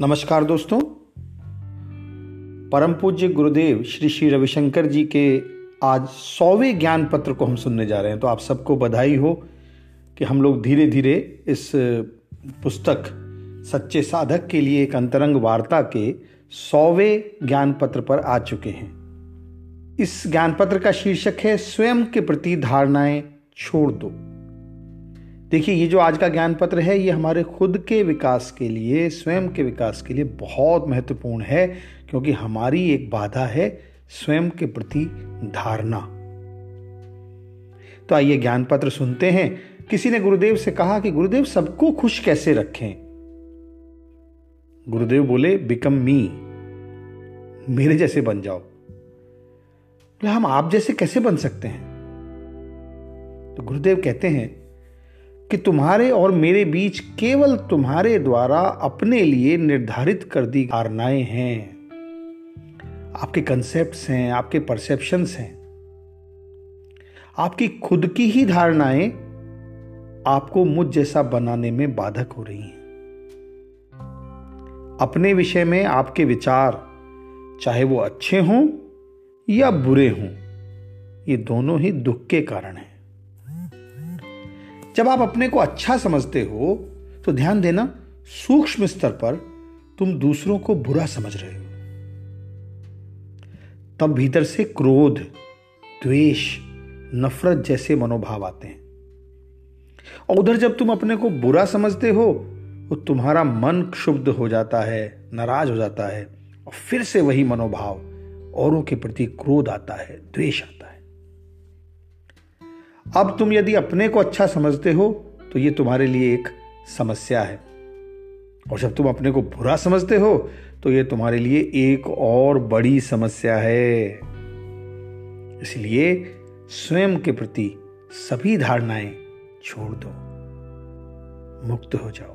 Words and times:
नमस्कार 0.00 0.44
दोस्तों। 0.44 0.80
परम 2.68 2.92
पूज्य 2.92 3.28
गुरुदेव 3.28 3.82
श्री 3.82 4.08
श्री 4.08 4.28
रविशंकर 4.28 4.86
जी 4.86 5.04
के 5.04 5.42
आज 5.82 6.06
सौवें 6.06 6.78
ज्ञान 6.78 7.06
पत्र 7.06 7.32
को 7.32 7.44
हम 7.44 7.56
सुनने 7.56 7.86
जा 7.86 8.00
रहे 8.00 8.10
हैं। 8.10 8.20
तो 8.20 8.26
आप 8.26 8.38
सबको 8.38 8.76
बधाई 8.76 9.16
हो 9.16 9.44
कि 10.18 10.24
हम 10.24 10.42
लोग 10.42 10.62
धीरे 10.62 10.86
धीरे 10.86 11.44
इस 11.48 11.72
पुस्तक, 12.62 13.04
सच्चे 13.72 14.02
साधक 14.02 14.46
के 14.46 14.60
लिए 14.60 14.82
एक 14.82 14.96
अंतरंग 14.96 15.36
वार्ता 15.36 15.82
के 15.82 16.14
सौवें 16.50 17.46
ज्ञान 17.46 17.72
पत्र 17.72 18.00
पर 18.00 18.18
आ 18.18 18.38
चुके 18.38 18.70
हैं। 18.70 18.92
इस 20.00 20.26
ज्ञान 20.26 20.56
पत्र 20.58 20.78
का 20.78 20.92
शीर्षक 20.92 21.34
है, 21.40 21.56
स्वयं 21.56 22.04
के 22.04 22.20
प्रति 22.20 22.56
धारणाएँ 22.56 23.24
छोड़ 23.56 23.92
दो। 23.92 24.27
देखिए, 25.50 25.74
ये 25.74 25.86
जो 25.86 25.98
आज 25.98 26.18
का 26.18 26.28
ज्ञान 26.28 26.54
पत्र 26.54 26.78
है, 26.78 26.98
ये 26.98 27.10
हमारे 27.10 27.42
खुद 27.42 27.84
के 27.88 28.02
विकास 28.02 28.50
के 28.58 28.68
लिए, 28.68 29.08
स्वयं 29.08 29.48
के 29.48 29.62
विकास 29.62 30.02
के 30.02 30.14
लिए 30.14 30.24
बहुत 30.24 30.88
महत्वपूर्ण 30.88 31.44
है, 31.44 31.66
क्योंकि 32.10 32.32
हमारी 32.32 32.90
एक 32.90 33.10
बाधा 33.10 33.46
है 33.46 33.80
स्वयं 34.08 34.50
के 34.50 34.66
प्रति 34.66 35.04
धारणा। 35.54 36.00
तो 38.08 38.14
आइए 38.14 38.36
ज्ञान 38.36 38.64
पत्र 38.64 38.90
सुनते 38.90 39.30
हैं। 39.30 39.60
किसी 39.90 40.10
ने 40.10 40.20
गुरुदेव 40.20 40.56
से 40.56 40.70
कहा 40.70 41.00
कि, 41.00 41.10
गुरुदेव, 41.10 41.44
सबको 41.44 41.92
खुश 41.92 42.18
कैसे 42.18 42.52
रखें? 42.52 42.94
गुरुदेव 44.88 45.26
बोले, 45.26 45.58
बिकम 45.58 45.92
मी। 45.92 46.30
मेरे 47.74 47.94
जैसे 47.94 48.20
बन 48.20 48.40
जाओ। 48.40 48.58
बोले, 48.58 50.30
हम 50.30 50.46
आप 50.46 50.70
जैसे 50.70 50.92
कैसे 50.92 51.20
बन 51.20 51.36
सकते 51.36 51.68
हैं? 51.68 51.98
तो 53.56 53.62
गुरुदेव 53.62 54.00
कहते 54.04 54.28
हैं 54.28 54.57
कि 55.50 55.56
तुम्हारे 55.56 56.10
और 56.10 56.32
मेरे 56.32 56.64
बीच 56.64 57.00
केवल 57.00 57.56
तुम्हारे 57.56 58.18
द्वारा 58.18 58.60
अपने 58.60 59.22
लिए 59.22 59.56
निर्धारित 59.56 60.22
कर 60.22 60.46
दी 60.46 60.64
धारणाएँ 60.64 61.22
हैं। 61.22 61.78
आपके 63.22 63.40
कंसेप्ट 63.40 64.10
हैं, 64.10 64.32
आपके 64.32 64.58
परसेप्शंस 64.58 65.36
हैं। 65.36 65.58
आपकी 67.38 67.68
खुद 67.68 68.06
की 68.06 68.30
ही 68.30 68.46
धारणाएँ 68.46 69.08
आपको 70.26 70.64
मुझ 70.64 70.86
जैसा 70.86 71.22
बनाने 71.22 71.70
में 71.70 71.96
बाधक 71.96 72.32
हो 72.32 72.42
रही 72.42 72.60
हैं। 72.60 72.78
अपने 75.00 75.34
विषय 75.34 75.64
में 75.64 75.84
आपके 75.84 76.24
विचार, 76.24 76.72
चाहे 77.62 77.84
वो 77.84 77.96
अच्छे 77.96 78.38
हों 78.38 78.68
या 79.50 79.70
बुरे 79.70 80.08
हों, 80.08 80.28
ये 81.28 81.36
दोनों 81.36 81.80
ही 81.80 81.92
दुख 81.92 82.26
के 82.26 82.40
कारण 82.40 82.76
हैं। 82.76 82.97
जब 84.98 85.08
आप 85.08 85.20
अपने 85.20 85.48
को 85.48 85.58
अच्छा 85.58 85.96
समझते 85.96 86.40
हो 86.42 86.74
तो 87.24 87.32
ध्यान 87.32 87.60
देना, 87.60 87.94
सूक्ष्म 88.26 88.86
स्तर 88.86 89.10
पर 89.10 89.34
तुम 89.98 90.14
दूसरों 90.14 90.58
को 90.58 90.74
बुरा 90.74 91.04
समझ 91.06 91.36
रहे 91.36 91.52
हो। 91.52 91.64
तब 94.00 94.14
भीतर 94.14 94.44
से 94.44 94.64
क्रोध, 94.64 95.18
द्वेष, 96.02 96.58
नफरत 97.14 97.64
जैसे 97.66 97.96
मनोभाव 97.96 98.44
आते 98.44 98.68
हैं। 98.68 98.80
और 100.28 100.36
उधर 100.36 100.56
जब 100.56 100.76
तुम 100.76 100.92
अपने 100.92 101.16
को 101.16 101.30
बुरा 101.30 101.64
समझते 101.64 102.10
हो 102.10 102.32
तो 102.88 102.96
तुम्हारा 102.96 103.44
मन 103.44 103.82
क्षुब्ध 103.82 104.28
हो 104.28 104.48
जाता 104.48 104.80
है, 104.80 105.30
नाराज़ 105.32 105.70
हो 105.70 105.76
जाता 105.76 106.06
है, 106.06 106.24
और 106.66 106.72
फिर 106.90 107.02
से 107.02 107.20
वही 107.20 107.44
मनोभाव 107.44 108.00
औरों 108.54 108.82
के 108.82 108.96
प्रति 108.96 109.26
क्रोध 109.26 109.68
आता 109.68 109.94
है, 109.94 110.20
द्वेष 110.34 110.62
आता 110.62 110.90
है। 110.90 110.97
अब 113.16 113.36
तुम 113.38 113.52
यदि 113.52 113.74
अपने 113.74 114.08
को 114.08 114.20
अच्छा 114.20 114.46
समझते 114.46 114.92
हो 114.92 115.24
तो 115.52 115.58
ये 115.58 115.70
तुम्हारे 115.70 116.06
लिए 116.06 116.34
एक 116.34 116.48
समस्या 116.98 117.42
है। 117.42 117.56
और 118.72 118.78
जब 118.78 118.94
तुम 118.94 119.08
अपने 119.08 119.30
को 119.30 119.42
बुरा 119.42 119.76
समझते 119.76 120.16
हो 120.16 120.50
तो 120.82 120.90
ये 120.90 121.04
तुम्हारे 121.04 121.38
लिए 121.38 121.60
एक 121.74 122.06
और 122.06 122.58
बड़ी 122.58 123.00
समस्या 123.00 123.56
है। 123.56 124.20
इसलिए 125.62 126.34
स्वयं 126.68 127.18
के 127.18 127.32
प्रति 127.32 127.74
सभी 128.10 128.56
धारणाएँ 128.56 129.16
छोड़ 129.64 129.92
दो। 129.92 130.08
मुक्त 131.68 131.94
हो 131.94 132.10
जाओ। 132.10 132.34